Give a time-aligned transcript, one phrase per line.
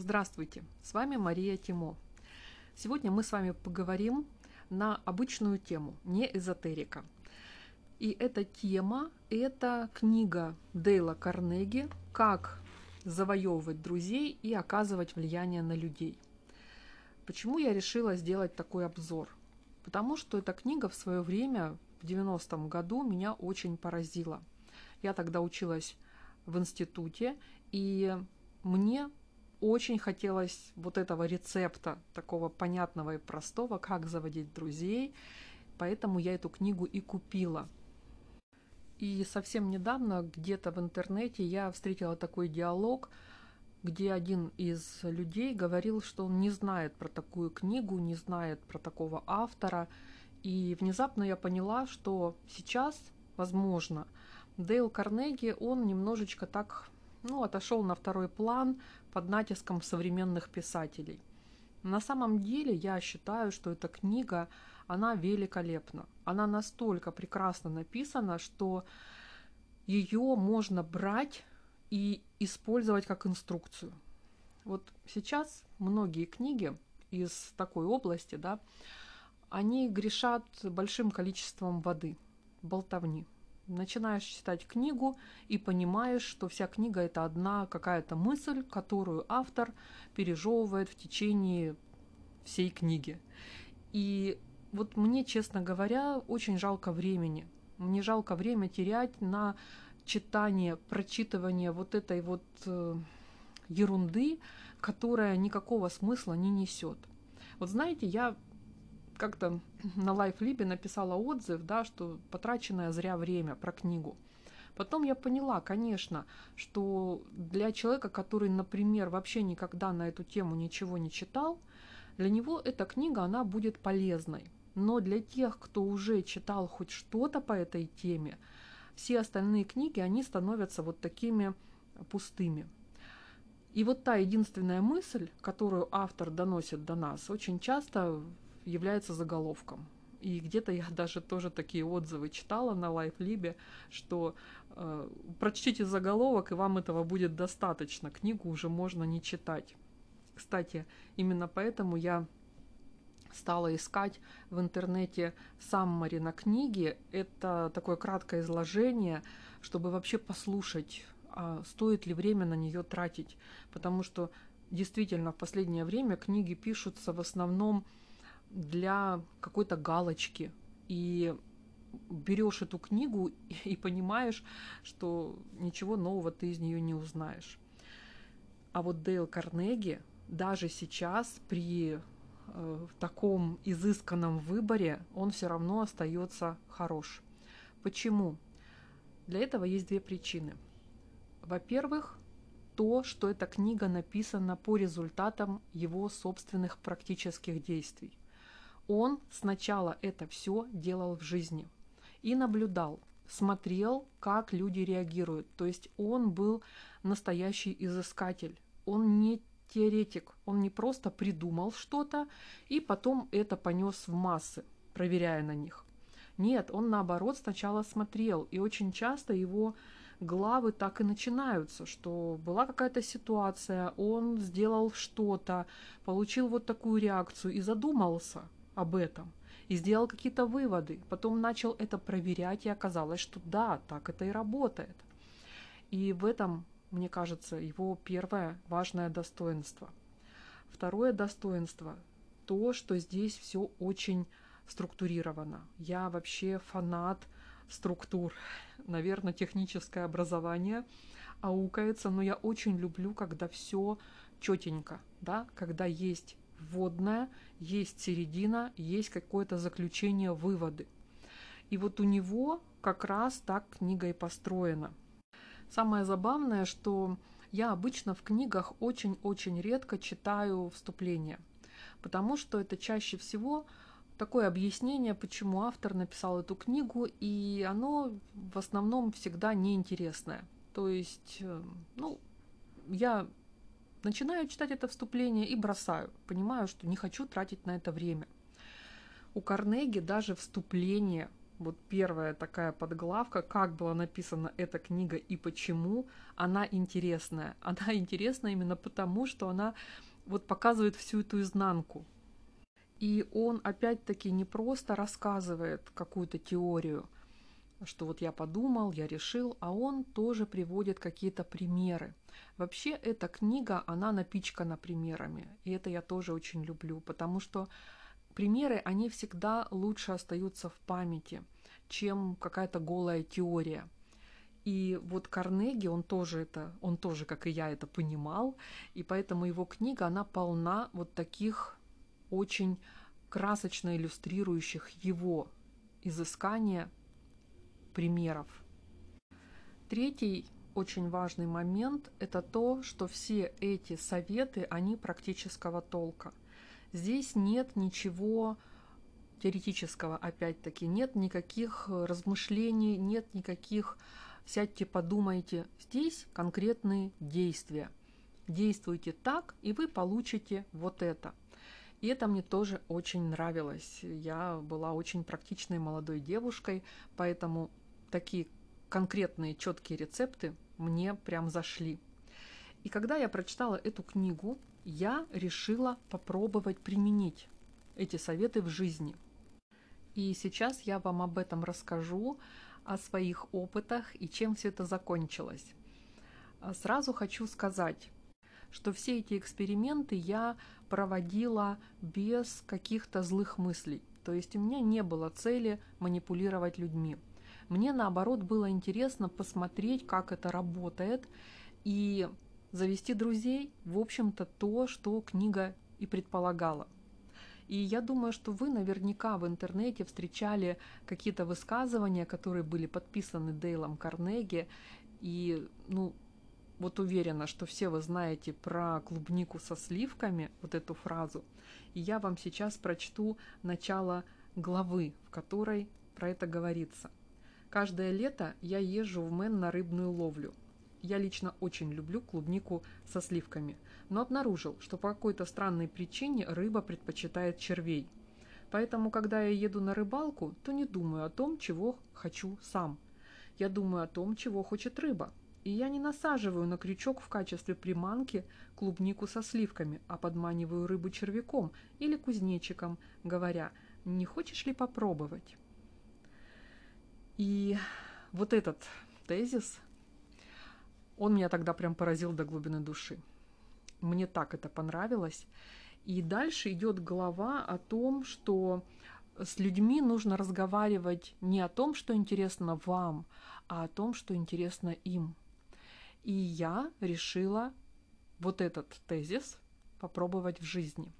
[0.00, 1.94] Здравствуйте, с вами Мария Тимо.
[2.74, 4.26] Сегодня мы с вами поговорим
[4.70, 7.04] на обычную тему, не эзотерика.
[7.98, 12.62] И эта тема– это книга Дейла Карнеги «Как
[13.04, 16.18] завоевывать друзей и оказывать влияние на людей».
[17.26, 19.28] Почему я решила сделать такой обзор?
[19.84, 24.42] Потому что эта книга в свое время, в 90-м году, меня очень поразила.
[25.02, 25.94] Я тогда училась
[26.46, 27.36] в институте,
[27.70, 28.16] и
[28.62, 29.10] мне
[29.60, 35.14] очень хотелось вот этого рецепта, такого понятного и простого, как заводить друзей,
[35.78, 37.68] поэтому я эту книгу и купила.
[38.98, 43.08] И совсем недавно где-то в интернете я встретила такой диалог,
[43.82, 48.78] где один из людей говорил, что он не знает про такую книгу, не знает про
[48.78, 49.88] такого автора.
[50.42, 53.00] И внезапно я поняла, что сейчас,
[53.38, 54.06] возможно,
[54.58, 56.90] Дейл Карнеги, он немножечко так
[57.22, 58.80] ну, отошел на второй план
[59.12, 61.20] под натиском современных писателей.
[61.82, 64.48] На самом деле я считаю, что эта книга,
[64.86, 66.06] она великолепна.
[66.24, 68.84] Она настолько прекрасно написана, что
[69.86, 71.44] ее можно брать
[71.90, 73.92] и использовать как инструкцию.
[74.64, 76.76] Вот сейчас многие книги
[77.10, 78.60] из такой области, да,
[79.48, 82.16] они грешат большим количеством воды,
[82.62, 83.26] болтовни
[83.70, 85.18] начинаешь читать книгу
[85.48, 89.72] и понимаешь, что вся книга это одна какая-то мысль, которую автор
[90.14, 91.76] пережевывает в течение
[92.44, 93.18] всей книги.
[93.92, 94.38] И
[94.72, 97.46] вот мне, честно говоря, очень жалко времени.
[97.78, 99.56] Мне жалко время терять на
[100.04, 102.96] читание, прочитывание вот этой вот э,
[103.68, 104.38] ерунды,
[104.80, 106.98] которая никакого смысла не несет.
[107.58, 108.36] Вот знаете, я
[109.20, 109.60] как-то
[109.96, 114.16] на лайфлибе написала отзыв, да, что потраченное зря время про книгу.
[114.76, 116.24] Потом я поняла, конечно,
[116.56, 121.58] что для человека, который, например, вообще никогда на эту тему ничего не читал,
[122.16, 124.50] для него эта книга, она будет полезной.
[124.74, 128.38] Но для тех, кто уже читал хоть что-то по этой теме,
[128.94, 131.52] все остальные книги, они становятся вот такими
[132.10, 132.66] пустыми.
[133.74, 138.22] И вот та единственная мысль, которую автор доносит до нас, очень часто
[138.64, 139.86] является заголовком.
[140.20, 143.56] И где-то я даже тоже такие отзывы читала на лайфлибе,
[143.88, 144.34] что
[144.76, 148.10] э, прочтите заголовок, и вам этого будет достаточно.
[148.10, 149.76] Книгу уже можно не читать.
[150.34, 152.26] Кстати, именно поэтому я
[153.32, 154.20] стала искать
[154.50, 156.98] в интернете саммари на книге.
[157.12, 159.22] Это такое краткое изложение,
[159.62, 163.36] чтобы вообще послушать, а стоит ли время на нее тратить.
[163.72, 164.30] Потому что
[164.70, 167.84] действительно в последнее время книги пишутся в основном
[168.50, 170.52] для какой-то галочки.
[170.88, 171.34] И
[172.08, 173.32] берешь эту книгу
[173.64, 174.44] и понимаешь,
[174.82, 177.58] что ничего нового ты из нее не узнаешь.
[178.72, 181.98] А вот Дейл Карнеги даже сейчас при
[182.46, 187.22] э, таком изысканном выборе он все равно остается хорош.
[187.82, 188.36] Почему?
[189.26, 190.56] Для этого есть две причины.
[191.42, 192.18] Во-первых,
[192.76, 198.16] то, что эта книга написана по результатам его собственных практических действий.
[198.92, 201.70] Он сначала это все делал в жизни
[202.22, 205.46] и наблюдал, смотрел, как люди реагируют.
[205.54, 206.64] То есть он был
[207.04, 208.58] настоящий изыскатель.
[208.86, 212.26] Он не теоретик, он не просто придумал что-то
[212.68, 215.84] и потом это понес в массы, проверяя на них.
[216.36, 219.76] Нет, он наоборот сначала смотрел, и очень часто его
[220.18, 225.66] главы так и начинаются, что была какая-то ситуация, он сделал что-то,
[226.04, 229.32] получил вот такую реакцию и задумался– об этом
[229.68, 231.00] и сделал какие-то выводы.
[231.08, 234.96] Потом начал это проверять, и оказалось, что да, так это и работает.
[235.90, 239.90] И в этом, мне кажется, его первое важное достоинство.
[240.70, 241.96] Второе достоинство–
[242.46, 244.26] то, что здесь все очень
[244.66, 245.60] структурировано.
[245.78, 247.20] Я вообще фанат
[247.68, 248.32] структур.
[248.88, 250.84] Наверное, техническое образование
[251.40, 253.98] аукается, но я очень люблю, когда все
[254.40, 257.28] четенько, да, когда есть вводная,
[257.58, 260.86] есть середина, есть какое-то заключение, выводы.
[261.70, 264.92] И вот у него как раз так книга и построена.
[265.68, 267.16] Самое забавное, что
[267.52, 271.38] я обычно в книгах очень-очень редко читаю вступление,
[272.02, 273.66] потому что это чаще всего
[274.18, 280.44] такое объяснение, почему автор написал эту книгу, и оно в основном всегда неинтересное.
[280.74, 281.62] То есть, э,
[281.96, 282.20] ну,
[282.88, 283.26] я
[284.02, 286.10] Начинаю читать это вступление и бросаю.
[286.26, 288.26] Понимаю, что не хочу тратить на это время.
[289.34, 296.08] У Карнеги даже вступление вот первая такая подглавка, как была написана эта книга и почему
[296.34, 297.56] она интересная.
[297.60, 299.74] Она интересна именно потому, что она
[300.26, 302.06] вот показывает всю эту изнанку.
[302.98, 307.08] И он опять-таки не просто рассказывает какую-то теорию,
[307.84, 312.14] что вот я подумал, я решил, а он тоже приводит какие-то примеры.
[312.56, 317.68] Вообще эта книга, она напичкана примерами, и это я тоже очень люблю, потому что
[318.34, 321.42] примеры, они всегда лучше остаются в памяти,
[321.88, 323.88] чем какая-то голая теория.
[324.64, 328.56] И вот Карнеги, он тоже это, он тоже, как и я, это понимал,
[328.94, 331.78] и поэтому его книга, она полна вот таких
[332.30, 332.78] очень
[333.30, 335.48] красочно иллюстрирующих его
[336.02, 336.90] изыскания
[337.90, 338.46] примеров.
[339.88, 346.32] Третий очень важный момент– это то, что все эти советы, они практического толка.
[346.92, 348.56] Здесь нет ничего
[349.42, 353.98] теоретического, опять-таки, нет никаких размышлений, нет никаких
[354.44, 355.66] «сядьте, подумайте».
[355.80, 357.90] Здесь конкретные действия.
[358.48, 361.34] Действуйте так, и вы получите вот это.
[362.00, 364.00] И это мне тоже очень нравилось.
[364.02, 366.82] Я была очень практичной молодой девушкой,
[367.16, 367.70] поэтому
[368.10, 368.46] такие
[368.88, 372.00] конкретные четкие рецепты мне прям зашли.
[372.82, 377.48] И когда я прочитала эту книгу, я решила попробовать применить
[377.96, 379.14] эти советы в жизни.
[380.14, 382.38] И сейчас я вам об этом расскажу,
[382.84, 385.74] о своих опытах и чем все это закончилось.
[386.60, 388.10] А сразу хочу сказать,
[388.70, 390.56] что все эти эксперименты я
[390.88, 394.02] проводила без каких-то злых мыслей.
[394.24, 397.16] То есть у меня не было цели манипулировать людьми.
[397.70, 401.28] Мне наоборот было интересно посмотреть, как это работает,
[401.84, 402.28] и
[402.72, 406.88] завести друзей, в общем-то, то, что книга и предполагала.
[407.68, 413.96] И я думаю, что вы наверняка в интернете встречали какие-то высказывания, которые были подписаны Дейлом
[413.96, 414.66] Карнеги,
[415.20, 416.12] и, ну,
[416.80, 421.44] вот уверена, что все вы знаете про клубнику со сливками, вот эту фразу.
[421.94, 424.24] И я вам сейчас прочту начало
[424.56, 427.10] главы, в которой про это говорится.
[427.70, 430.52] Каждое лето я езжу в Мэн на рыбную ловлю.
[431.02, 433.76] Я лично очень люблю клубнику со сливками,
[434.08, 438.08] но обнаружил, что по какой-то странной причине рыба предпочитает червей.
[438.72, 442.98] Поэтому, когда я еду на рыбалку, то не думаю о том, чего хочу сам.
[443.56, 445.32] Я думаю о том, чего хочет рыба.
[445.62, 448.44] И я не насаживаю на крючок в качестве приманки
[448.74, 451.70] клубнику со сливками, а подманиваю рыбу червяком
[452.00, 453.70] или кузнечиком, говоря,
[454.04, 455.56] не хочешь ли попробовать?
[457.40, 457.78] И
[458.32, 458.86] вот этот
[459.26, 459.80] тезис,
[461.16, 463.18] он меня тогда прям поразил до глубины души.
[464.02, 465.46] Мне так это понравилось.
[466.04, 468.84] И дальше идет глава о том, что
[469.38, 473.24] с людьми нужно разговаривать не о том, что интересно вам,
[473.68, 475.34] а о том, что интересно им.
[476.24, 477.72] И я решила
[478.38, 479.58] вот этот тезис
[479.98, 481.10] попробовать в жизни.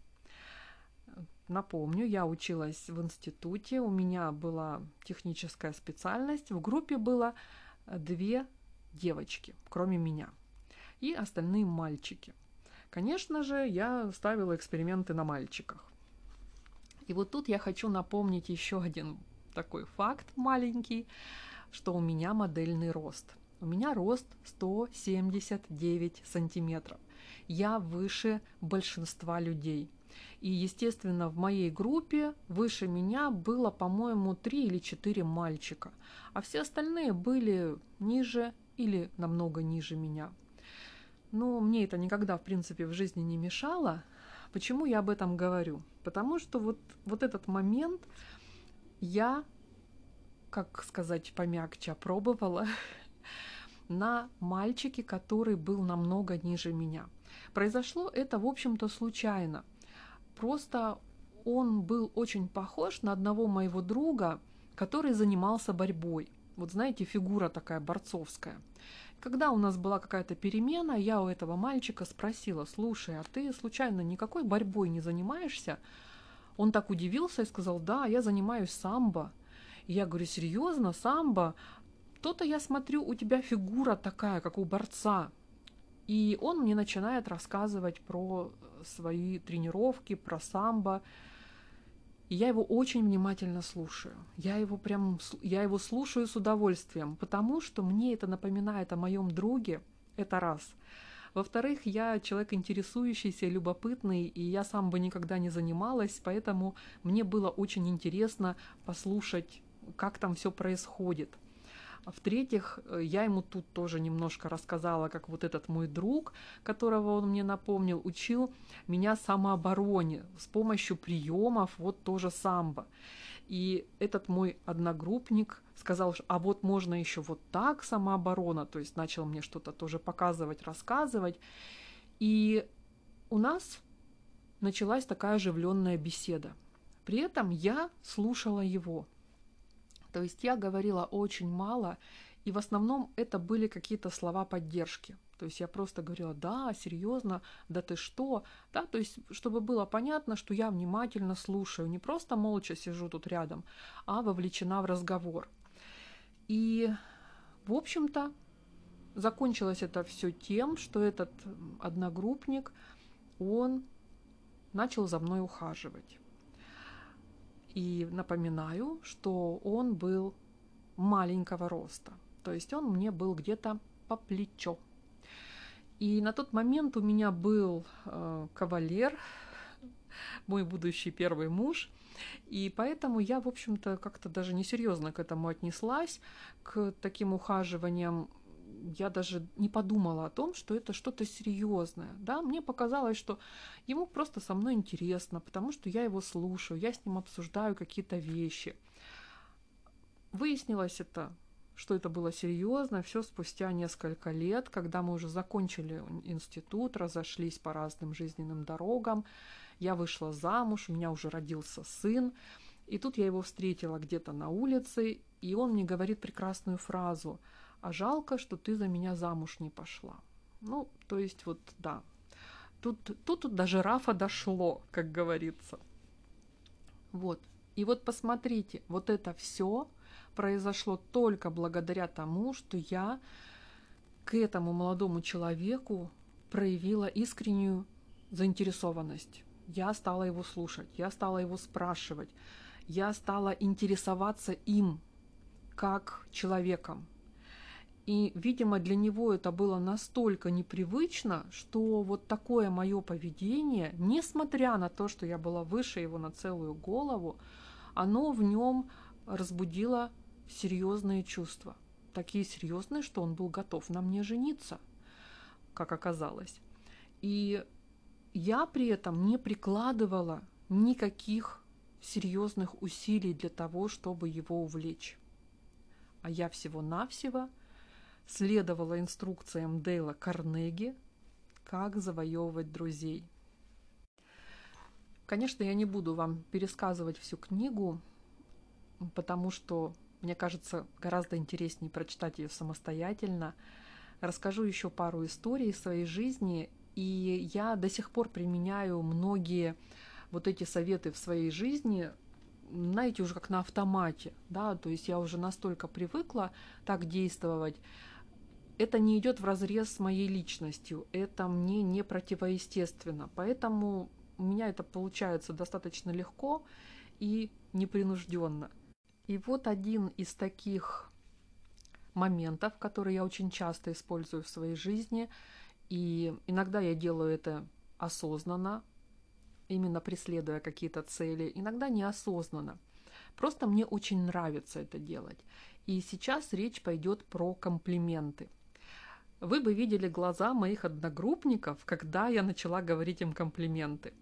[1.51, 7.35] Напомню, я училась в институте, у меня была техническая специальность, в группе было
[7.89, 8.47] две
[8.93, 10.31] девочки, кроме меня,
[11.01, 12.35] и остальные мальчики.
[12.89, 15.85] Конечно же, я ставила эксперименты на мальчиках.
[17.09, 19.19] И вот тут я хочу напомнить еще один
[19.53, 21.09] такой факт маленький,
[21.73, 23.27] что у меня модельный рост.
[23.61, 27.01] У меня рост 179 сантиметров.
[27.49, 29.91] Я выше большинства людей–
[30.41, 35.91] и, естественно, в моей группе выше меня было, по-моему, три или четыре мальчика,
[36.33, 40.33] а все остальные были ниже или намного ниже меня.
[41.33, 44.03] Но мне это никогда, в принципе, в жизни не мешало.
[44.53, 45.83] Почему я об этом говорю?
[46.03, 48.01] Потому что вот, вот этот момент
[49.01, 49.45] я,
[50.51, 52.67] как сказать помягче, пробовала
[53.89, 57.09] на мальчике, который был намного ниже меня.
[57.55, 59.65] Произошло это, в общем-то, случайно.
[60.37, 60.99] Просто
[61.45, 64.41] он был очень похож на одного моего друга,
[64.75, 66.29] который занимался борьбой.
[66.57, 68.61] Вот знаете, фигура такая борцовская.
[69.21, 74.01] Когда у нас была какая-то перемена, я у этого мальчика спросила, слушай, а ты случайно
[74.01, 75.79] никакой борьбой не занимаешься?
[76.57, 79.33] Он так удивился и сказал, да, я занимаюсь самбо.
[79.87, 81.55] Я говорю, серьезно, самбо?
[82.23, 85.31] То-то я смотрю, у тебя фигура такая, как у борца.
[86.11, 88.51] И он мне начинает рассказывать про
[88.83, 91.03] свои тренировки, про самбо.
[92.29, 94.17] И я его очень внимательно слушаю.
[94.37, 99.31] Я его прям, я его слушаю с удовольствием, потому что мне это напоминает о моем
[99.31, 99.83] друге.
[100.17, 100.75] Это раз.
[101.33, 106.75] Во-вторых, я человек интересующийся, любопытный, и я сам бы никогда не занималась, поэтому
[107.05, 109.63] мне было очень интересно послушать
[109.97, 111.31] как там все происходит.
[112.07, 117.29] В-третьих, э, я ему тут тоже немножко рассказала, как вот этот мой друг, которого он
[117.29, 118.53] мне напомнил, учил
[118.89, 122.87] меня самообороне с помощью приемов, вот тоже самбо.
[123.49, 129.25] И этот мой одногруппник сказал, а вот можно еще вот так самооборона, то есть начал
[129.25, 131.39] мне что-то тоже показывать, рассказывать.
[132.21, 132.67] И
[133.29, 133.81] у нас
[134.61, 136.53] началась такая оживленная беседа.
[137.05, 139.07] При этом я слушала его.
[140.13, 141.97] То есть я говорила очень мало,
[142.45, 145.17] и в основном это были какие-то слова поддержки.
[145.39, 149.87] То есть я просто говорила, да, серьезно, да ты что, да, то есть чтобы было
[149.87, 153.65] понятно, что я внимательно слушаю, не просто молча сижу тут рядом,
[154.07, 155.49] а вовлечена в разговор.
[156.49, 156.91] И,
[157.67, 158.33] в общем-то,
[159.15, 161.33] закончилось это все тем, что этот
[161.81, 162.73] одногруппник,
[163.39, 163.85] он
[164.73, 166.20] начал за мной ухаживать.
[167.75, 170.35] И напоминаю, что он был
[170.97, 172.13] маленького роста.
[172.43, 174.79] То есть он мне был где-то по плечо.
[175.99, 179.19] И на тот момент у меня был э, кавалер,
[180.47, 181.91] мой будущий первый муж.
[182.47, 186.21] И поэтому я, в общем-то, как-то даже несерьезно к этому отнеслась,
[186.63, 188.29] к таким ухаживаниям
[188.99, 192.15] я даже не подумала о том, что это что-то серьезное.
[192.19, 192.43] Да?
[192.43, 193.39] Мне показалось, что
[193.87, 198.17] ему просто со мной интересно, потому что я его слушаю, я с ним обсуждаю какие-то
[198.17, 198.75] вещи.
[200.33, 201.33] Выяснилось это,
[201.75, 207.73] что это было серьезно, все спустя несколько лет, когда мы уже закончили институт, разошлись по
[207.73, 209.25] разным жизненным дорогам.
[209.79, 212.33] Я вышла замуж, у меня уже родился сын.
[212.87, 217.41] И тут я его встретила где-то на улице, и он мне говорит прекрасную фразу–
[217.81, 220.21] а жалко, что ты за меня замуж не пошла.
[220.61, 222.03] Ну, то есть вот, да.
[222.81, 225.79] Тут, тут, тут до жирафа дошло, как говорится.
[227.13, 227.41] Вот.
[227.77, 229.89] И вот посмотрите, вот это все
[230.35, 233.21] произошло только благодаря тому, что я
[234.25, 236.11] к этому молодому человеку
[236.51, 237.87] проявила искреннюю
[238.31, 239.43] заинтересованность.
[239.67, 242.29] Я стала его слушать, я стала его спрашивать,
[242.87, 245.01] я стала интересоваться им
[245.75, 247.07] как человеком,
[248.11, 254.89] и, видимо, для него это было настолько непривычно, что вот такое мое поведение, несмотря на
[254.89, 257.37] то, что я была выше его на целую голову,
[257.95, 258.91] оно в нем
[259.27, 260.11] разбудило
[260.49, 261.77] серьезные чувства.
[262.13, 264.81] Такие серьезные, что он был готов на мне жениться,
[265.73, 266.61] как оказалось.
[267.23, 267.65] И
[268.35, 271.63] я при этом не прикладывала никаких
[272.01, 275.17] серьезных усилий для того, чтобы его увлечь.
[276.23, 277.49] А я всего-навсего–
[278.31, 280.95] следовала инструкциям Дейла Карнеги,
[281.65, 283.29] как завоевывать друзей.
[285.27, 288.01] Конечно, я не буду вам пересказывать всю книгу,
[289.15, 293.55] потому что, мне кажется, гораздо интереснее прочитать ее самостоятельно.
[294.21, 299.77] Расскажу еще пару историй своей жизни, и я до сих пор применяю многие
[300.31, 302.11] вот эти советы в своей жизни,
[302.71, 306.53] знаете, уже как на автомате, да, то есть я уже настолько привыкла
[306.85, 307.77] так действовать,
[308.81, 313.29] это не идет в разрез с моей личностью, это мне не противоестественно.
[313.35, 316.65] Поэтому у меня это получается достаточно легко
[317.19, 318.71] и непринужденно.
[319.27, 321.13] И вот один из таких
[322.15, 325.29] моментов, которые я очень часто использую в своей жизни,
[325.91, 327.67] и иногда я делаю это
[327.99, 328.83] осознанно,
[329.69, 332.79] именно преследуя какие-то цели, иногда неосознанно.
[333.37, 335.45] Просто мне очень нравится это делать.
[335.85, 338.49] И сейчас речь пойдет про комплименты–
[339.41, 344.13] вы бы видели глаза моих одногруппников, когда я начала говорить им комплименты.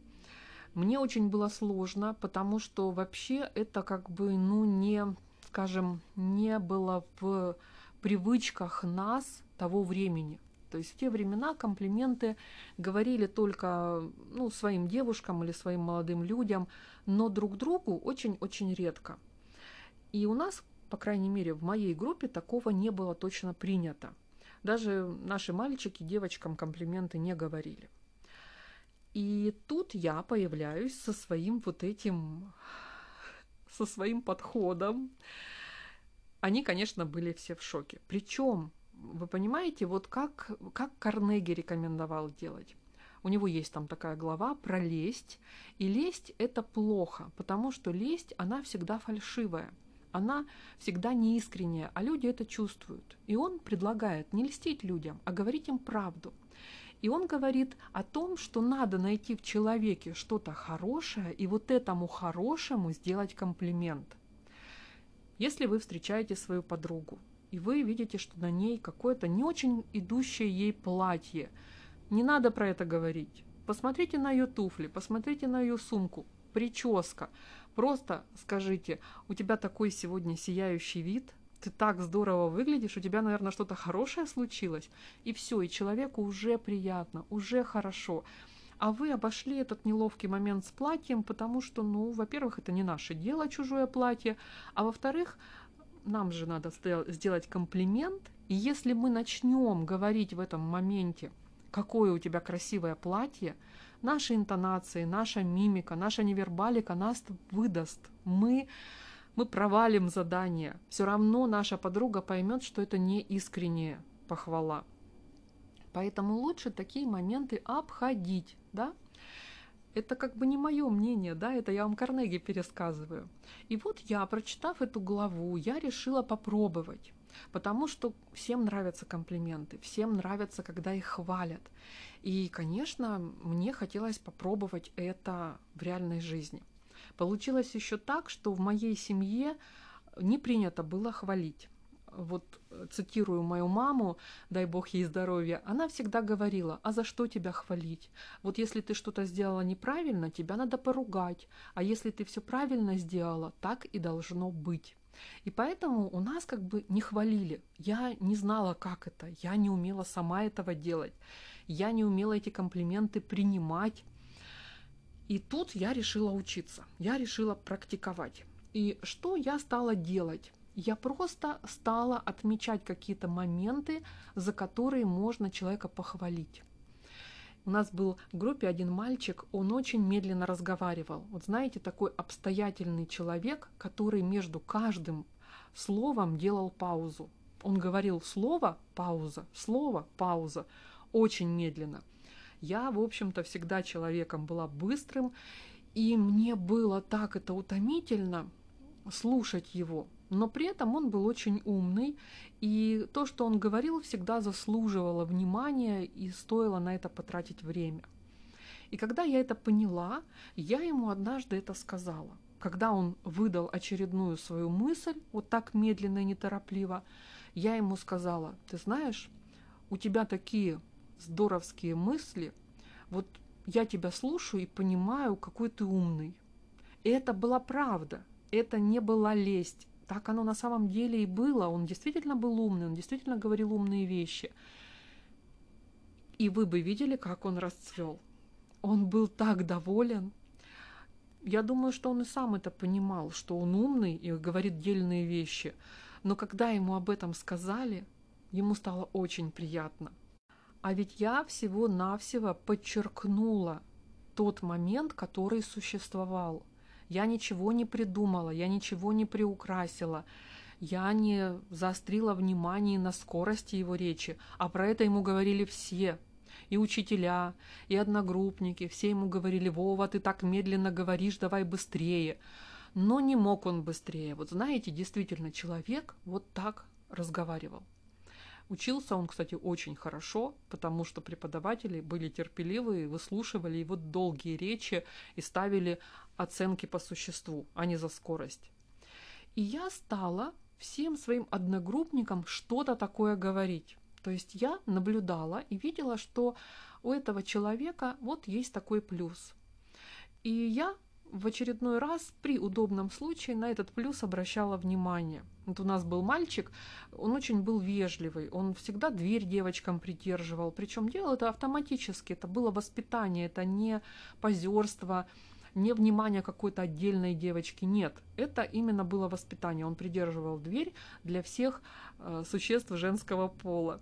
[0.74, 5.04] Мне очень было сложно, потому что вообще это как бы, ну, не,
[5.46, 7.56] скажем, не было в
[8.00, 10.38] привычках нас того времени.
[10.70, 12.36] То есть в те времена комплименты
[12.76, 16.68] говорили только ну, своим девушкам или своим молодым людям,
[17.06, 19.18] но друг другу очень-очень редко.
[20.12, 24.12] И у нас, по крайней мере, в моей группе такого не было точно принято.
[24.62, 27.90] Даже наши мальчики девочкам комплименты не говорили.
[29.14, 32.52] И тут я появляюсь со своим вот этим,
[33.70, 35.10] со своим подходом.
[36.40, 38.00] Они, конечно, были все в шоке.
[38.06, 42.76] Причем, вы понимаете, вот как, как Карнеги рекомендовал делать.
[43.24, 45.40] У него есть там такая глава про лесть.
[45.78, 49.72] И лесть– это плохо, потому что лесть, она всегда фальшивая–
[50.12, 50.46] она
[50.78, 53.16] всегда неискренняя, а люди это чувствуют.
[53.26, 56.32] И он предлагает не льстить людям, а говорить им правду.
[57.00, 62.06] И он говорит о том, что надо найти в человеке что-то хорошее и вот этому
[62.06, 64.16] хорошему сделать комплимент.
[65.38, 67.18] Если вы встречаете свою подругу,
[67.50, 71.50] и вы видите, что на ней какое-то не очень идущее ей платье,
[72.10, 73.44] не надо про это говорить.
[73.66, 77.30] Посмотрите на ее туфли, посмотрите на ее сумку, прическа.
[77.74, 78.98] Просто скажите,
[79.28, 84.26] у тебя такой сегодня сияющий вид, ты так здорово выглядишь, у тебя, наверное, что-то хорошее
[84.26, 84.90] случилось,
[85.24, 88.24] и все, и человеку уже приятно, уже хорошо.
[88.78, 93.14] А вы обошли этот неловкий момент с платьем, потому что, ну, во-первых, это не наше
[93.14, 94.36] дело, чужое платье,
[94.74, 95.36] а во-вторых,
[96.04, 96.72] нам же надо
[97.08, 101.32] сделать комплимент, и если мы начнем говорить в этом моменте,
[101.70, 103.56] какое у тебя красивое платье,
[104.02, 108.00] наши интонации, наша мимика, наша невербалика нас выдаст.
[108.24, 108.68] Мы,
[109.36, 110.76] мы провалим задание.
[110.88, 114.84] Все равно наша подруга поймет, что это не искренняя похвала.
[115.92, 118.92] Поэтому лучше такие моменты обходить, да?
[119.94, 123.28] Это как бы не мое мнение, да, это я вам Карнеги пересказываю.
[123.68, 127.12] И вот я, прочитав эту главу, я решила попробовать.
[127.52, 131.62] Потому что всем нравятся комплименты, всем нравится, когда их хвалят.
[132.22, 136.62] И, конечно, мне хотелось попробовать это в реальной жизни.
[137.16, 139.56] Получилось еще так, что в моей семье
[140.20, 141.68] не принято было хвалить
[142.18, 144.16] вот э, цитирую мою маму,
[144.50, 148.10] дай бог ей здоровья, она всегда говорила, а за что тебя хвалить?
[148.42, 153.52] Вот если ты что-то сделала неправильно, тебя надо поругать, а если ты все правильно сделала,
[153.60, 154.96] так и должно быть.
[155.44, 157.60] И поэтому у нас как бы не хвалили.
[157.76, 161.12] Я не знала, как это, я не умела сама этого делать,
[161.66, 164.04] я не умела эти комплименты принимать.
[165.28, 168.44] И тут я решила учиться, я решила практиковать.
[168.72, 170.52] И что я стала делать?
[170.74, 174.02] Я просто стала отмечать какие-то моменты,
[174.36, 176.62] за которые можно человека похвалить.
[177.68, 181.26] У нас был в группе один мальчик, он очень медленно разговаривал.
[181.28, 185.26] Вот знаете, такой обстоятельный человек, который между каждым
[185.74, 187.28] словом делал паузу.
[187.62, 190.64] Он говорил слово, пауза, слово, пауза,
[191.12, 192.00] очень медленно.
[192.62, 195.34] Я, в общем-то, всегда человеком была быстрым,
[195.94, 198.48] и мне было так это утомительно
[199.12, 202.16] слушать его, но при этом он был очень умный,
[202.60, 208.02] и то, что он говорил, всегда заслуживало внимания и стоило на это потратить время.
[208.90, 210.22] И когда я это поняла,
[210.56, 212.36] я ему однажды это сказала.
[212.58, 217.04] Когда он выдал очередную свою мысль, вот так медленно и неторопливо,
[217.54, 219.30] я ему сказала, ты знаешь,
[219.90, 220.80] у тебя такие
[221.18, 222.52] здоровские мысли,
[223.10, 223.26] вот
[223.66, 226.34] я тебя слушаю и понимаю, какой ты умный.
[227.04, 231.68] И это была правда, это не была лесть, так оно на самом деле и было.
[231.68, 234.50] Он действительно был умный, он действительно говорил умные вещи.
[236.38, 238.18] И вы бы видели, как он расцвел.
[238.80, 240.32] Он был так доволен.
[241.42, 245.74] Я думаю, что он и сам это понимал, что он умный и говорит дельные вещи.
[246.22, 248.06] Но когда ему об этом сказали,
[248.50, 250.12] ему стало очень приятно.
[250.80, 253.82] А ведь я всего-навсего подчеркнула
[254.34, 256.64] тот момент, который существовал–
[257.08, 260.24] я ничего не придумала, я ничего не приукрасила.
[260.80, 266.18] Я не заострила внимание на скорости его речи, а про это ему говорили все.
[266.70, 267.54] И учителя,
[267.88, 272.38] и одногруппники, все ему говорили, Вова, ты так медленно говоришь, давай быстрее.
[272.94, 274.34] Но не мог он быстрее.
[274.34, 277.82] Вот знаете, действительно, человек вот так разговаривал.
[278.68, 285.04] Учился он, кстати, очень хорошо, потому что преподаватели были терпеливые, выслушивали его долгие речи
[285.36, 285.98] и ставили
[286.38, 288.70] оценки по существу, а не за скорость.
[289.54, 293.98] И я стала всем своим одногруппникам что-то такое говорить.
[294.22, 296.54] То есть я наблюдала и видела, что
[297.02, 299.54] у этого человека вот есть такой плюс.
[300.44, 300.94] И я
[301.30, 305.42] в очередной раз при удобном случае на этот плюс обращала внимание.
[305.66, 306.70] Вот у нас был мальчик,
[307.12, 312.70] он очень был вежливый, он всегда дверь девочкам придерживал, причем делал это автоматически, это было
[312.70, 314.00] воспитание, это не
[314.40, 315.26] позерство,
[315.78, 320.92] не внимание какой-то отдельной девочки, нет, это именно было воспитание, он придерживал дверь
[321.24, 321.82] для всех
[322.18, 324.00] э, существ женского пола.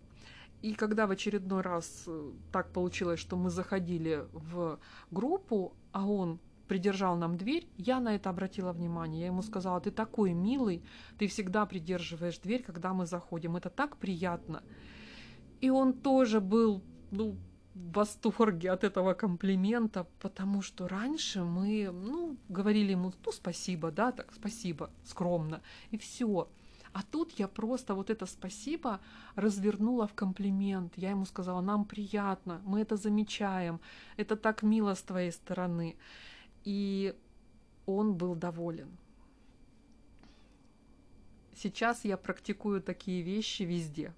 [0.62, 4.79] И когда в очередной раз э, так получилось, что мы заходили в
[5.11, 9.21] группу, а он придержал нам дверь, я на это обратила внимание.
[9.21, 10.83] Я ему сказала, ты такой милый,
[11.19, 13.57] ты всегда придерживаешь дверь, когда мы заходим.
[13.57, 14.62] Это так приятно.
[15.61, 17.37] И он тоже был, ну,
[17.93, 24.33] восторге от этого комплимента, потому что раньше мы, ну, говорили ему, ну, спасибо, да, так,
[24.33, 25.61] спасибо, скромно,
[25.91, 26.49] и все.
[26.93, 29.01] А тут я просто вот это спасибо
[29.35, 30.95] развернула в комплимент.
[30.97, 33.81] Я ему сказала, нам приятно, мы это замечаем,
[34.17, 35.97] это так мило с твоей стороны
[36.67, 37.15] и
[37.87, 38.99] он был доволен.
[41.55, 44.12] сейчас я практикую такие вещи везде.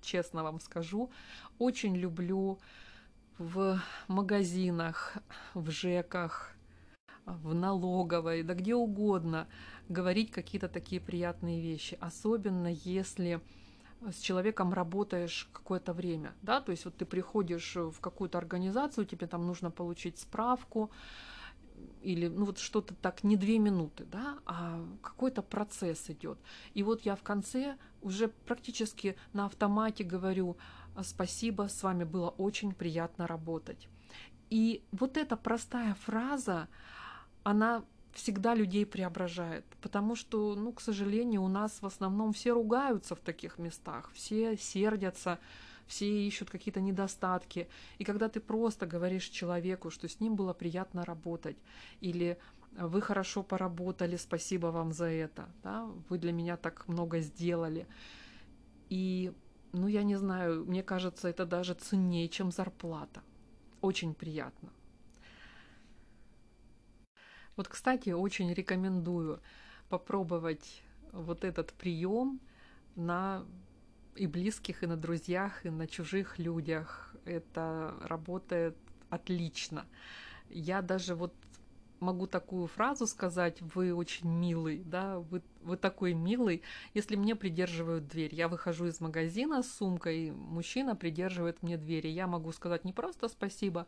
[0.00, 1.10] Честно вам скажу,
[1.58, 2.58] очень люблю
[3.38, 5.16] в магазинах,
[5.54, 6.54] в ЖЭКах,
[7.24, 9.46] в налоговой, да где угодно
[9.88, 11.96] говорить какие-то такие приятные вещи.
[12.00, 13.40] Особенно если
[14.00, 19.26] с человеком работаешь какое-то время, да, то есть вот ты приходишь в какую-то организацию, тебе
[19.26, 20.90] там нужно получить справку,
[22.02, 26.38] или ну вот что-то так не две минуты, да, а какой-то процесс идет.
[26.74, 30.56] И вот я в конце уже практически на автомате говорю
[31.02, 33.88] спасибо, с вами было очень приятно работать.
[34.50, 36.68] И вот эта простая фраза,
[37.42, 43.14] она всегда людей преображает, потому что, ну, к сожалению, у нас в основном все ругаются
[43.14, 45.38] в таких местах, все сердятся,
[45.88, 47.68] все ищут какие-то недостатки.
[47.98, 51.56] И когда ты просто говоришь человеку, что с ним было приятно работать,
[52.00, 52.38] или
[52.72, 57.86] вы хорошо поработали, спасибо вам за это, да, вы для меня так много сделали.
[58.90, 59.32] И,
[59.72, 63.22] ну, я не знаю, мне кажется, это даже ценнее, чем зарплата.
[63.80, 64.70] Очень приятно.
[67.56, 69.40] Вот, кстати, очень рекомендую
[69.88, 72.40] попробовать вот этот прием
[72.94, 73.44] на
[74.18, 77.14] и близких, и на друзьях, и на чужих людях.
[77.24, 78.76] Это работает
[79.10, 79.86] отлично.
[80.50, 81.34] Я даже вот
[82.00, 86.62] могу такую фразу сказать, вы очень милый, да, вы, вы такой милый,
[86.94, 88.34] если мне придерживают дверь.
[88.34, 92.92] Я выхожу из магазина с сумкой, мужчина придерживает мне дверь, и я могу сказать не
[92.92, 93.86] просто спасибо,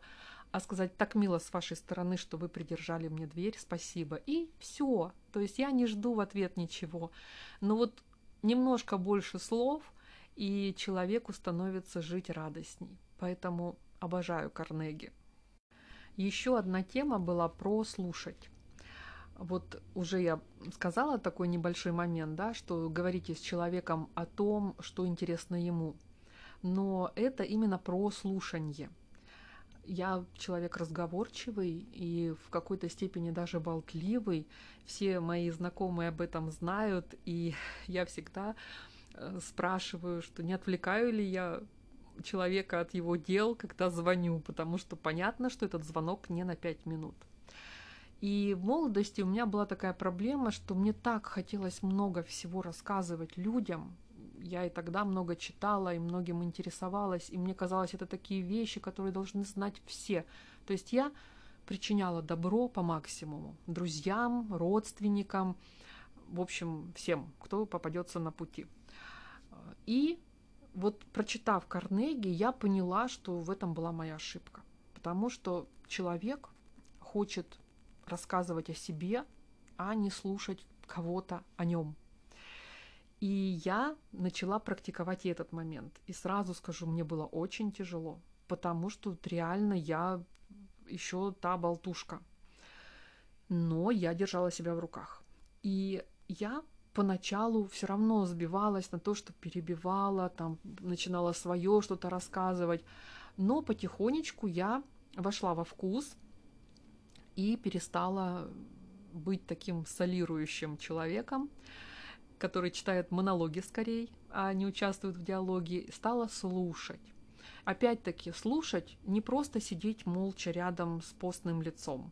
[0.51, 4.17] а сказать так мило с вашей стороны, что вы придержали мне дверь, спасибо.
[4.25, 5.13] И все.
[5.31, 7.11] То есть я не жду в ответ ничего.
[7.61, 8.03] Но вот
[8.41, 9.81] немножко больше слов,
[10.35, 12.97] и человеку становится жить радостней.
[13.19, 15.11] Поэтому обожаю Карнеги.
[16.17, 18.49] Еще одна тема была про слушать.
[19.35, 20.39] Вот уже я
[20.73, 25.95] сказала такой небольшой момент, да, что говорите с человеком о том, что интересно ему.
[26.61, 28.89] Но это именно про слушание–
[29.83, 34.47] я человек разговорчивый и в какой-то степени даже болтливый.
[34.85, 37.55] Все мои знакомые об этом знают, и
[37.87, 38.55] я всегда
[39.41, 41.61] спрашиваю, что не отвлекаю ли я
[42.23, 46.85] человека от его дел, когда звоню, потому что понятно, что этот звонок не на пять
[46.85, 47.15] минут.
[48.19, 53.35] И в молодости у меня была такая проблема, что мне так хотелось много всего рассказывать
[53.37, 53.95] людям,
[54.43, 59.11] я и тогда много читала, и многим интересовалась, и мне казалось, это такие вещи, которые
[59.11, 60.25] должны знать все.
[60.65, 61.11] То есть я
[61.65, 65.55] причиняла добро по максимуму друзьям, родственникам,
[66.29, 68.65] в общем, всем, кто попадется на пути.
[69.85, 70.19] И
[70.73, 74.61] вот прочитав Карнеги, я поняла, что в этом была моя ошибка.
[74.93, 76.49] Потому что человек
[76.99, 77.59] хочет
[78.05, 79.25] рассказывать о себе,
[79.77, 81.95] а не слушать кого-то о нем.
[83.19, 85.99] И я начала практиковать и этот момент.
[86.07, 90.23] И сразу скажу, мне было очень тяжело, потому что реально я
[90.89, 92.21] еще та болтушка.
[93.49, 95.23] Но я держала себя в руках.
[95.61, 102.83] И я поначалу все равно сбивалась на то, что перебивала, там начинала свое что-то рассказывать.
[103.37, 104.83] Но потихонечку я
[105.15, 106.15] вошла во вкус
[107.35, 108.49] и перестала
[109.13, 111.49] быть таким солирующим человеком
[112.41, 116.99] который читает монологи скорее, а не участвует в диалоге, стала слушать.
[117.65, 122.11] Опять-таки, слушать не просто сидеть молча рядом с постным лицом.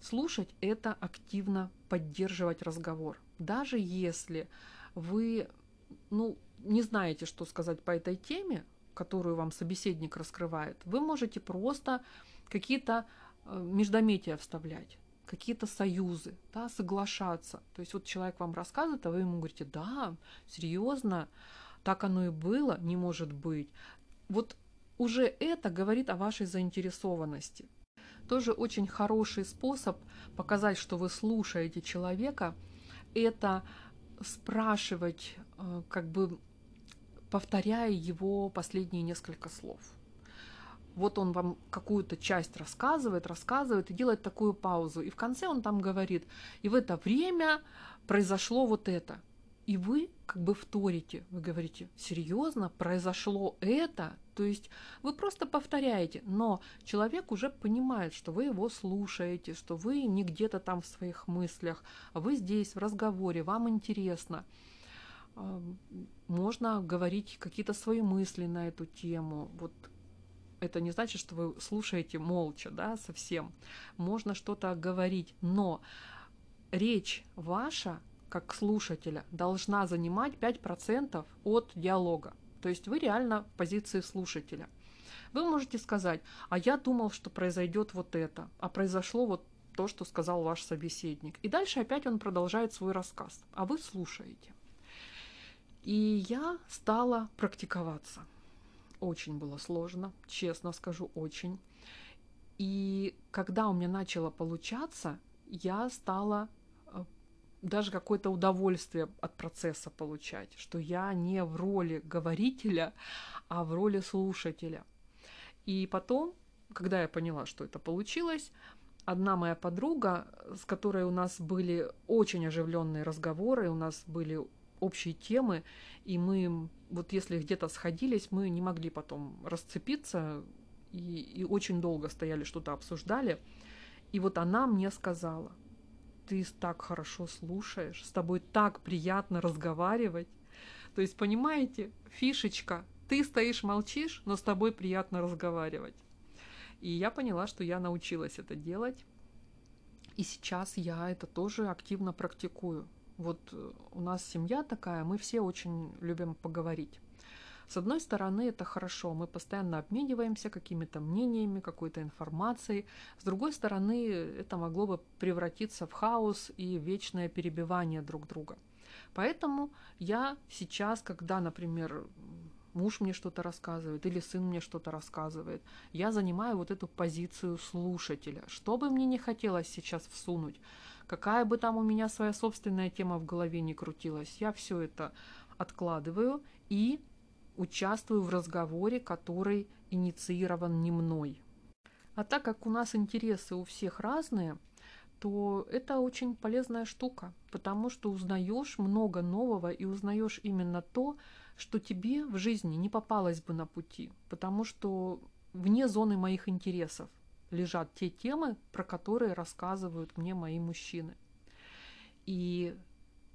[0.00, 3.18] Слушать– это активно поддерживать разговор.
[3.40, 4.48] Даже если
[4.94, 5.48] вы
[6.10, 12.04] ну, не знаете, что сказать по этой теме, которую вам собеседник раскрывает, вы можете просто
[12.48, 13.06] какие-то
[13.46, 17.62] э, междометия вставлять какие-то союзы, да, соглашаться.
[17.76, 20.16] То есть вот человек вам рассказывает, а вы ему говорите, да,
[20.48, 21.28] серьезно,
[21.84, 23.68] так оно и было, не может быть.
[24.28, 24.56] Вот
[24.98, 27.68] уже это говорит о вашей заинтересованности.
[28.28, 29.98] Тоже очень хороший способ
[30.36, 32.56] показать, что вы слушаете человека,
[33.14, 33.62] это
[34.20, 36.38] спрашивать, э, как бы
[37.30, 39.78] повторяя его последние несколько слов
[40.94, 45.00] вот он вам какую-то часть рассказывает, рассказывает и делает такую паузу.
[45.00, 46.24] И в конце он там говорит,
[46.62, 47.60] и в это время
[48.06, 49.20] произошло вот это.
[49.66, 54.16] И вы как бы вторите, вы говорите, серьезно, произошло это?
[54.40, 54.70] То есть
[55.02, 60.60] вы просто повторяете, но человек уже понимает, что вы его слушаете, что вы не где-то
[60.60, 64.46] там в своих мыслях, а вы здесь в разговоре, вам интересно.
[66.26, 69.50] Можно говорить какие-то свои мысли на эту тему.
[69.58, 69.72] Вот
[70.60, 73.52] это не значит, что вы слушаете молча, да, совсем.
[73.98, 75.82] Можно что-то говорить, но
[76.70, 78.00] речь ваша,
[78.30, 82.32] как слушателя, должна занимать 5% от диалога.
[82.60, 84.68] То есть вы реально в позиции слушателя.
[85.32, 89.44] Вы можете сказать, а я думал, что произойдет вот это, а произошло вот
[89.76, 91.38] то, что сказал ваш собеседник.
[91.42, 94.52] И дальше опять он продолжает свой рассказ, а вы слушаете.
[95.84, 98.20] И я стала практиковаться.
[99.00, 101.58] Очень было сложно, честно скажу, очень.
[102.58, 106.48] И когда у меня начало получаться, я стала
[107.62, 112.92] даже какое-то удовольствие от процесса получать, что я не в роли говорителя,
[113.48, 114.84] а в роли слушателя.
[115.66, 116.34] И потом,
[116.72, 118.52] когда я поняла, что это получилось,
[119.04, 124.40] одна моя подруга, с которой у нас были очень оживленные разговоры, у нас были
[124.80, 125.62] общие темы,
[126.04, 130.42] и мы, вот если где-то сходились, мы не могли потом расцепиться,
[130.92, 133.38] и, и очень долго стояли, что-то обсуждали.
[134.12, 135.52] И вот она мне сказала,
[136.30, 140.28] ты так хорошо слушаешь, с тобой так приятно разговаривать.
[140.94, 145.96] То есть, понимаете, фишечка, ты стоишь, молчишь, но с тобой приятно разговаривать.
[146.80, 149.04] И я поняла, что я научилась это делать.
[150.16, 152.86] И сейчас я это тоже активно практикую.
[153.16, 157.00] Вот э, у нас семья такая, мы все очень любим поговорить.
[157.70, 162.84] С одной стороны, это хорошо, мы постоянно обмениваемся какими-то мнениями, какой-то информацией.
[163.18, 168.58] С другой стороны, это могло бы превратиться в хаос и вечное перебивание друг друга.
[169.14, 172.08] Поэтому я сейчас, когда, например,
[172.74, 178.42] муж мне что-то рассказывает или сын мне что-то рассказывает, я занимаю вот эту позицию слушателя.
[178.48, 180.60] Что бы мне не хотелось сейчас всунуть,
[181.10, 185.12] Какая бы там у меня своя собственная тема в голове не крутилась, я все это
[185.58, 187.00] откладываю и
[187.56, 191.42] участвую в разговоре, который инициирован не мной.
[192.14, 194.58] А так как у нас интересы у всех разные,
[195.20, 201.16] то это очень полезная штука, потому что узнаешь много нового и узнаешь именно то,
[201.56, 205.20] что тебе в жизни не попалось бы на пути, потому что
[205.52, 207.10] вне зоны моих интересов
[207.50, 211.16] лежат те темы, про которые рассказывают мне мои мужчины.
[212.24, 212.76] И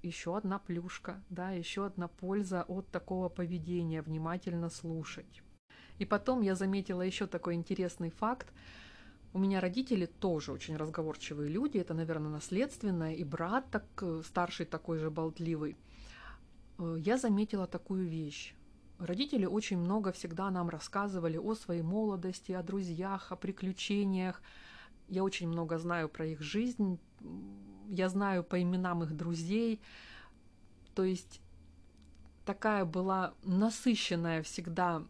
[0.06, 5.42] еще одна плюшка, да, еще одна польза от такого поведения, внимательно слушать.
[5.98, 8.52] И потом я заметила еще такой интересный факт.
[9.32, 14.66] У меня родители тоже очень разговорчивые люди, это, наверное, наследственное, и брат так, э, старший
[14.66, 15.76] такой же болтливый.
[16.78, 18.54] Э, я заметила такую вещь.
[18.98, 24.40] Родители очень много всегда нам рассказывали о своей молодости, о друзьях, о приключениях.
[25.08, 26.98] Я очень много знаю про их жизнь,
[27.88, 29.80] я знаю по именам их друзей.
[30.94, 31.40] То есть
[32.44, 35.04] такая была насыщенная всегда,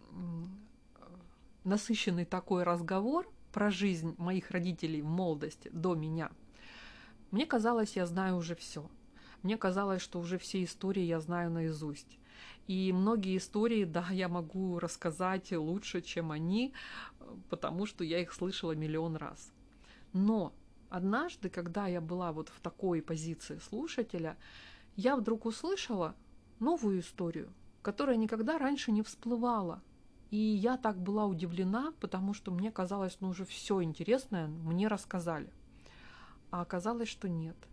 [1.65, 6.31] насыщенный такой разговор про жизнь моих родителей в молодости до меня.
[7.31, 8.89] Мне казалось, я знаю уже все.
[9.43, 12.19] Мне казалось, что уже все истории я знаю наизусть.
[12.67, 16.73] И многие истории, да, я могу рассказать лучше, чем они,
[17.49, 19.53] потому что я их слышала миллион раз.
[20.17, 20.55] Но
[20.89, 24.39] однажды, когда я была вот в такой позиции слушателя,
[24.97, 26.15] я вдруг услышала
[26.59, 27.53] новую историю,
[27.83, 29.83] которая никогда раньше не всплывала.
[30.31, 35.53] И я так была удивлена, потому что мне казалось, ну уже все интересное мне рассказали.
[36.51, 37.57] А оказалось, что нет–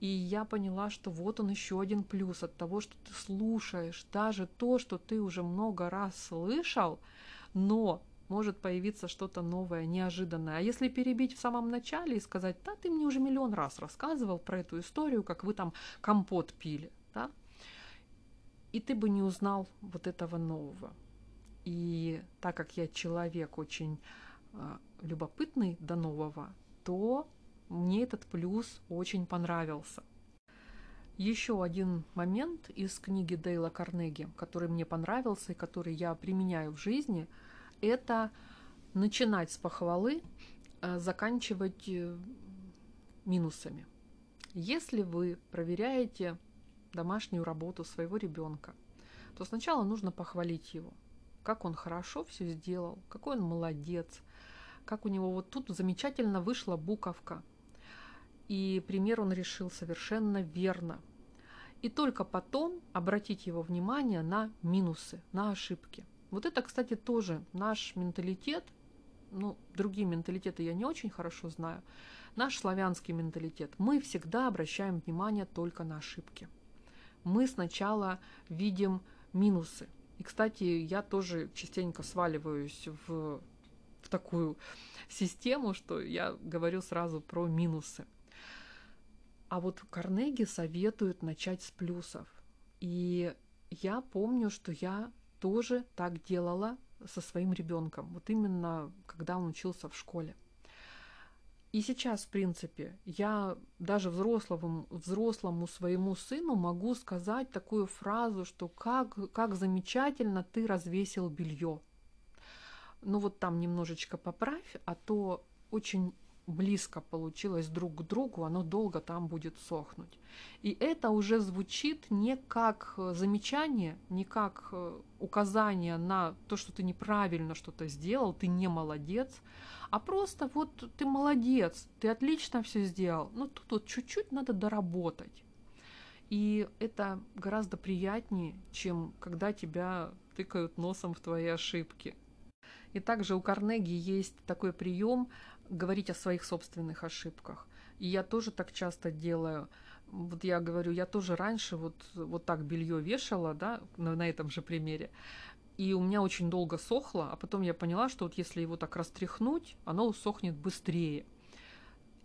[0.00, 4.46] и я поняла, что вот он еще один плюс от того, что ты слушаешь даже
[4.46, 6.98] то, что ты уже много раз слышал,
[7.54, 10.58] но может появиться что-то новое, неожиданное.
[10.58, 14.38] А если перебить в самом начале и сказать, да, ты мне уже миллион раз рассказывал
[14.38, 17.30] про эту историю, как вы там компот пили, да,
[18.72, 20.92] и ты бы не узнал вот этого нового.
[21.64, 24.00] И так как я человек очень
[24.52, 27.28] э, любопытный до нового, то
[27.68, 30.02] мне этот плюс очень понравился.
[31.16, 36.76] Еще один момент из книги Дейла Карнеги, который мне понравился и который я применяю в
[36.76, 37.28] жизни,
[37.86, 38.30] это
[38.94, 40.22] начинать с похвалы,
[40.80, 42.16] а заканчивать э,
[43.24, 43.86] минусами.
[44.52, 46.38] Если вы проверяете
[46.92, 48.74] домашнюю работу своего ребенка,
[49.36, 50.92] то сначала нужно похвалить его,
[51.42, 54.22] как он хорошо все сделал, какой он молодец,
[54.84, 57.42] как у него вот тут замечательно вышла буковка,
[58.48, 61.00] и пример он решил совершенно верно.
[61.82, 66.04] И только потом обратить его внимание на минусы, на ошибки.
[66.34, 68.64] Вот это, кстати, тоже наш менталитет,
[69.30, 71.80] ну, другие менталитеты я не очень хорошо знаю,
[72.34, 73.72] наш славянский менталитет.
[73.78, 76.48] Мы всегда обращаем внимание только на ошибки.
[77.22, 78.18] Мы сначала
[78.48, 79.00] видим
[79.32, 79.88] минусы.
[80.18, 83.40] И, кстати, я тоже частенько сваливаюсь в,
[84.02, 84.58] в такую
[85.08, 88.06] систему, что я говорю сразу про минусы.
[89.48, 92.26] А вот Карнеги советует начать с плюсов.
[92.80, 93.32] И
[93.70, 95.12] я помню, что я
[95.44, 100.34] тоже так делала со своим ребенком, вот именно когда он учился в школе.
[101.70, 108.68] И сейчас, в принципе, я даже взрослому, взрослому своему сыну могу сказать такую фразу, что
[108.68, 111.82] как, как замечательно ты развесил белье.
[113.02, 116.14] Ну вот там немножечко поправь, а то очень
[116.46, 120.18] близко получилось друг к другу, оно долго там будет сохнуть.
[120.62, 126.72] И это уже звучит не как э, замечание, не как э, указание на то, что
[126.72, 129.40] ты неправильно что-то сделал, ты не молодец,
[129.90, 135.44] а просто вот ты молодец, ты отлично все сделал, но тут вот чуть-чуть надо доработать.
[136.30, 142.16] И это гораздо приятнее, чем когда тебя тыкают носом в твои ошибки.
[142.94, 145.28] И также у Карнеги есть такой прием
[145.70, 147.66] говорить о своих собственных ошибках.
[147.98, 149.68] И я тоже так часто делаю.
[150.06, 154.50] Вот я говорю, я тоже раньше вот, вот так белье вешала, да, на, на этом
[154.50, 155.10] же примере.
[155.76, 158.94] И у меня очень долго сохло, а потом я поняла, что вот если его так
[158.96, 161.26] растряхнуть, оно усохнет быстрее.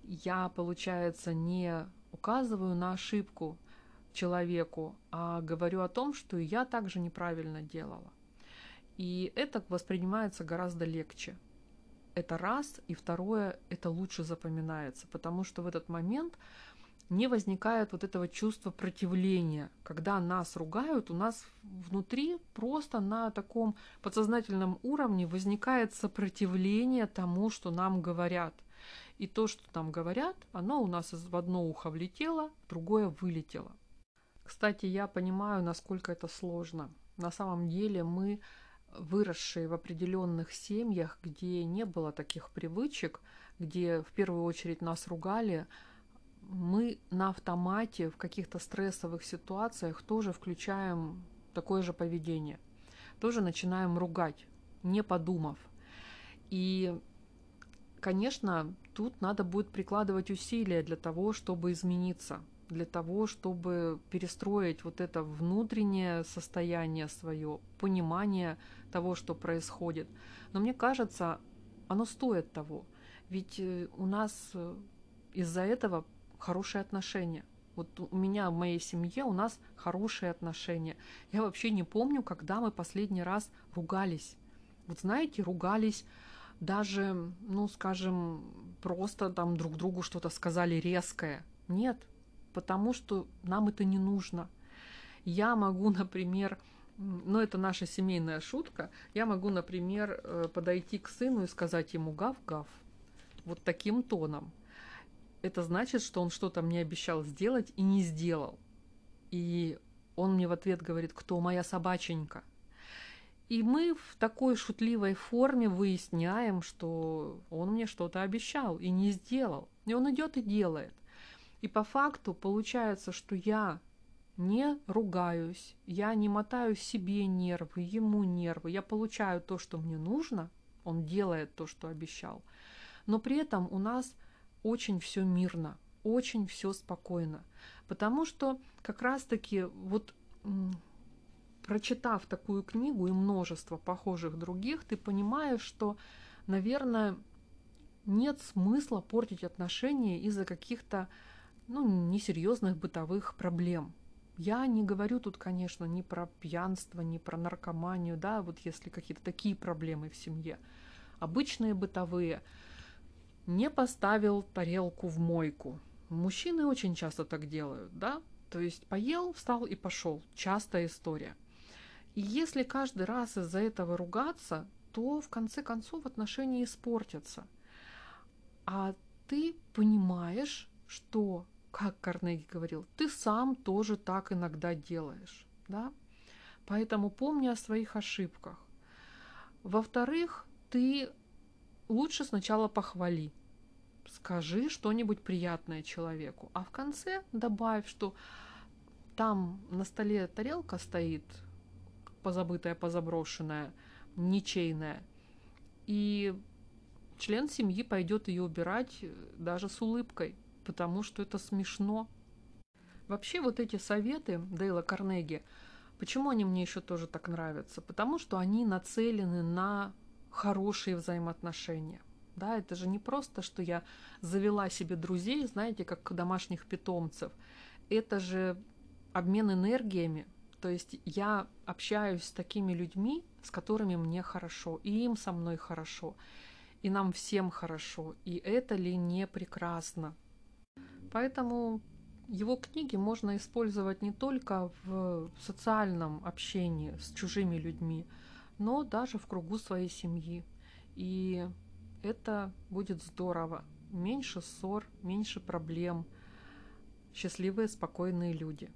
[0.04, 3.58] Я, получается, не указываю на ошибку
[4.14, 8.12] человеку, а говорю о том, что я также неправильно делала.
[8.98, 11.38] И это воспринимается гораздо легче.
[12.16, 16.38] Это раз, и второе, это лучше запоминается, потому что в этот момент
[17.10, 19.70] не возникает вот этого чувства противления.
[19.84, 27.72] Когда нас ругают, у нас внутри просто на таком подсознательном уровне возникает сопротивление тому, что
[27.72, 28.54] нам говорят.
[29.18, 33.72] И то, что нам говорят, оно у нас в одно ухо влетело, в другое вылетело.
[34.44, 36.90] Кстати, я понимаю, насколько это сложно.
[37.18, 38.40] На самом деле мы
[38.98, 43.22] выросшие в определенных семьях, где не было таких привычек,
[43.60, 45.68] где в первую очередь нас ругали,
[46.42, 51.24] мы на автомате в каких-то стрессовых ситуациях тоже включаем
[51.54, 52.60] такое же поведение.
[53.20, 54.48] Тоже начинаем ругать,
[54.82, 55.58] не подумав.
[56.50, 57.00] И,
[58.00, 65.02] конечно, тут надо будет прикладывать усилия для того, чтобы измениться– для того, чтобы перестроить вот
[65.02, 68.58] это внутреннее состояние свое, понимание
[68.92, 70.08] того, что происходит.
[70.54, 71.40] Но мне кажется,
[71.88, 72.86] оно стоит того.
[73.30, 74.76] Ведь э, у нас э,
[75.34, 76.06] из-за этого
[76.38, 77.44] хорошие отношения.
[77.76, 80.96] Вот у меня в моей семье у нас хорошие отношения.
[81.32, 84.36] Я вообще не помню, когда мы последний раз ругались.
[84.88, 86.06] Вот знаете, ругались
[86.60, 88.44] даже, ну, скажем,
[88.82, 91.46] просто там друг другу что-то сказали резкое.
[91.68, 91.98] Нет,
[92.54, 94.50] потому что нам это не нужно.
[95.26, 96.58] Я могу, например,
[96.98, 102.12] ну это наша семейная шутка, я могу, например, э, подойти к сыну и сказать ему
[102.12, 102.68] гав-гав,
[103.46, 104.52] вот таким тоном.
[105.42, 108.60] Это значит, что он что-то мне обещал сделать и не сделал.
[109.32, 109.80] И
[110.16, 112.44] он мне в ответ говорит, кто моя собаченька.
[113.48, 119.70] И мы в такой шутливой форме выясняем, что он мне что-то обещал и не сделал.
[119.86, 120.94] И он идет и делает.
[121.62, 123.80] И по факту получается, что я
[124.38, 130.50] не ругаюсь, я не мотаю себе нервы, ему нервы, я получаю то, что мне нужно,
[130.86, 132.42] он делает то, что обещал,
[133.06, 134.16] но при этом у нас
[134.64, 137.44] очень все мирно, очень все спокойно,
[137.90, 140.14] потому что как раз-таки вот
[141.64, 145.98] прочитав такую книгу и множество похожих других, ты понимаешь, что,
[146.48, 147.18] наверное,
[148.06, 151.10] нет смысла портить отношения из-за каких-то
[151.70, 153.94] ну, несерьезных бытовых проблем.
[154.38, 159.24] Я не говорю тут, конечно, ни про пьянство, ни про наркоманию, да, вот если какие-то
[159.24, 160.58] такие проблемы в семье.
[161.20, 162.42] Обычные бытовые.
[163.46, 165.80] Не поставил тарелку в мойку.
[166.10, 170.24] Мужчины очень часто так делают, да, то есть поел, встал и пошел.
[170.34, 171.36] Частая история.
[172.16, 177.46] И если каждый раз из-за этого ругаться, то в конце концов отношения испортятся.
[178.66, 178.96] А
[179.28, 185.46] ты понимаешь, что как Карнеги говорил, ты сам тоже так иногда делаешь.
[185.68, 185.94] Да?
[186.66, 188.58] Поэтому помни о своих ошибках.
[189.64, 191.10] Во-вторых, ты
[191.88, 193.34] лучше сначала похвали.
[194.08, 196.50] Скажи что-нибудь приятное человеку.
[196.54, 198.16] А в конце добавь, что
[199.16, 201.24] там на столе тарелка стоит,
[202.24, 203.74] позабытая, позаброшенная,
[204.16, 205.04] ничейная.
[205.88, 206.34] И
[207.18, 209.04] член семьи пойдет ее убирать
[209.38, 210.36] даже с улыбкой
[210.70, 212.08] потому что это смешно.
[213.08, 215.42] Вообще вот эти советы Дейла Карнеги,
[215.98, 217.82] почему они мне еще тоже так нравятся?
[217.82, 219.94] Потому что они нацелены на
[220.30, 222.02] хорошие взаимоотношения.
[222.36, 223.82] Да, это же не просто, что я
[224.22, 227.32] завела себе друзей, знаете, как домашних питомцев.
[227.90, 228.56] Это же
[229.12, 230.28] обмен энергиями.
[230.62, 235.58] То есть я общаюсь с такими людьми, с которыми мне хорошо, и им со мной
[235.58, 236.16] хорошо,
[236.84, 238.14] и нам всем хорошо.
[238.24, 240.14] И это ли не прекрасно?
[241.12, 241.82] Поэтому
[242.28, 248.06] его книги можно использовать не только в социальном общении с чужими людьми,
[248.60, 250.44] но даже в кругу своей семьи.
[250.96, 251.48] И
[252.04, 253.64] это будет здорово.
[253.92, 256.06] Меньше ссор, меньше проблем.
[257.16, 258.70] Счастливые, спокойные люди.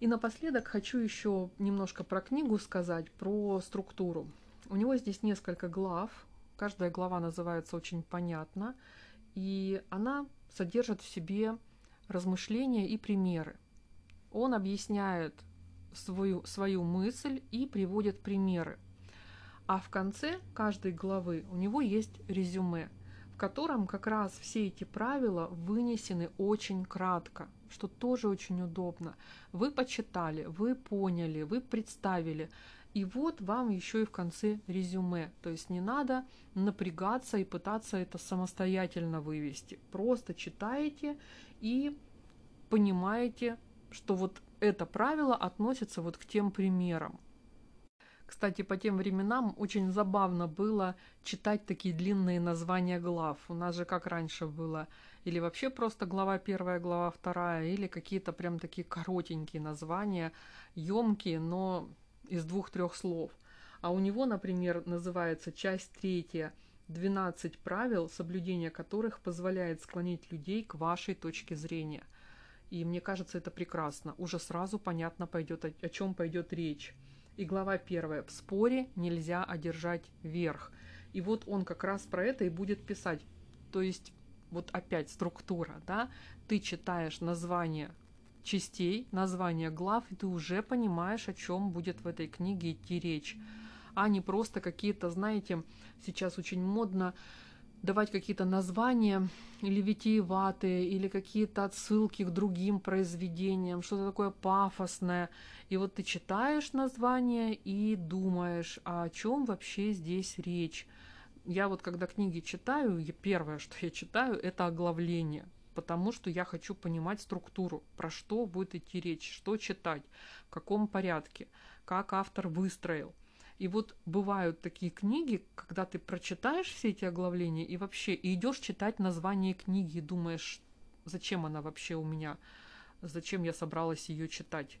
[0.00, 4.26] И напоследок хочу еще немножко про книгу сказать, про структуру.
[4.68, 6.10] У него здесь несколько глав.
[6.56, 8.74] Каждая глава называется очень понятно.
[9.36, 11.56] И она содержит в себе
[12.08, 13.56] размышления и примеры.
[14.32, 15.34] Он объясняет
[15.94, 18.78] свою, свою мысль и приводит примеры.
[19.66, 22.90] А в конце каждой главы у него есть резюме,
[23.34, 29.16] в котором как раз все эти правила вынесены очень кратко, что тоже очень удобно.
[29.52, 32.50] Вы почитали, вы поняли, вы представили,
[32.94, 35.32] и вот вам еще и в конце резюме.
[35.42, 36.24] То есть не надо
[36.54, 39.78] напрягаться и пытаться это самостоятельно вывести.
[39.90, 41.16] Просто читаете
[41.60, 41.98] и
[42.68, 43.58] понимаете,
[43.90, 47.18] что вот это правило относится вот к тем примерам.
[48.26, 53.38] Кстати, по тем временам очень забавно было читать такие длинные названия глав.
[53.48, 54.88] У нас же как раньше было,
[55.24, 60.32] или вообще просто глава первая, глава вторая, или какие-то прям такие коротенькие названия,
[60.74, 61.90] емкие, но
[62.28, 63.32] из двух-трех слов.
[63.80, 66.52] А у него, например, называется часть третья
[66.88, 72.04] 12 правил, соблюдение которых позволяет склонить людей к вашей точке зрения.
[72.70, 74.14] И мне кажется, это прекрасно.
[74.18, 76.94] Уже сразу понятно пойдет, о, чем пойдет речь.
[77.36, 78.22] И глава первая.
[78.22, 80.72] В споре нельзя одержать верх.
[81.12, 83.22] И вот он как раз про это и будет писать.
[83.70, 84.12] То есть
[84.50, 86.10] вот опять структура, да,
[86.46, 87.90] ты читаешь название
[88.42, 93.36] частей, название глав, и ты уже понимаешь, о чем будет в этой книге идти речь,
[93.94, 95.62] а не просто какие-то, знаете,
[96.04, 97.14] сейчас очень модно
[97.82, 99.28] давать какие-то названия
[99.60, 105.30] или витиеватые, или какие-то отсылки к другим произведениям, что-то такое пафосное.
[105.68, 110.86] И вот ты читаешь название и думаешь, а о чем вообще здесь речь.
[111.44, 115.44] Я вот когда книги читаю, первое, что я читаю, это оглавление
[115.74, 120.02] потому что я хочу понимать структуру, про что будет идти речь, что читать,
[120.46, 121.48] в каком порядке,
[121.84, 123.14] как автор выстроил.
[123.58, 128.58] И вот бывают такие книги, когда ты прочитаешь все эти оглавления и вообще и идешь
[128.58, 130.60] читать название книги и думаешь,
[131.04, 132.38] зачем она вообще у меня,
[133.02, 134.78] зачем я собралась ее читать,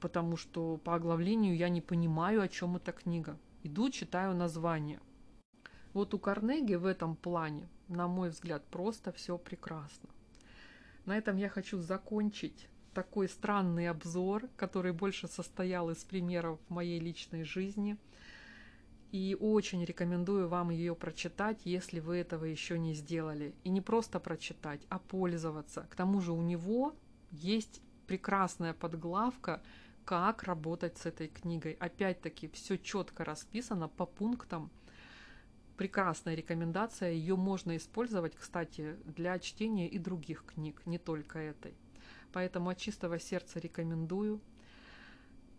[0.00, 3.38] потому что по оглавлению я не понимаю, о чем эта книга.
[3.62, 5.00] Иду, читаю название.
[5.92, 10.08] Вот у Карнеги в этом плане, на мой взгляд, просто все прекрасно.
[11.06, 17.44] На этом я хочу закончить такой странный обзор, который больше состоял из примеров моей личной
[17.44, 17.96] жизни.
[19.12, 23.54] И очень рекомендую вам ее прочитать, если вы этого еще не сделали.
[23.62, 25.86] И не просто прочитать, а пользоваться.
[25.90, 26.94] К тому же у него
[27.30, 29.62] есть прекрасная подглавка,
[30.04, 31.72] как работать с этой книгой.
[31.74, 34.70] Опять-таки, все четко расписано по пунктам
[35.76, 37.12] прекрасная рекомендация.
[37.12, 41.74] Ее можно использовать, кстати, для чтения и других книг, не только этой.
[42.32, 44.40] Поэтому от чистого сердца рекомендую.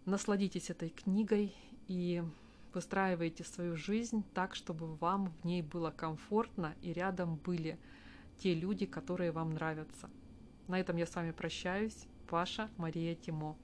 [0.05, 1.53] Насладитесь этой книгой
[1.87, 2.23] и
[2.73, 7.77] выстраивайте свою жизнь так, чтобы вам в ней было комфортно и рядом были
[8.37, 10.09] те люди, которые вам нравятся.
[10.67, 12.07] На этом я с вами прощаюсь.
[12.29, 13.57] Ваша Мария Тимо.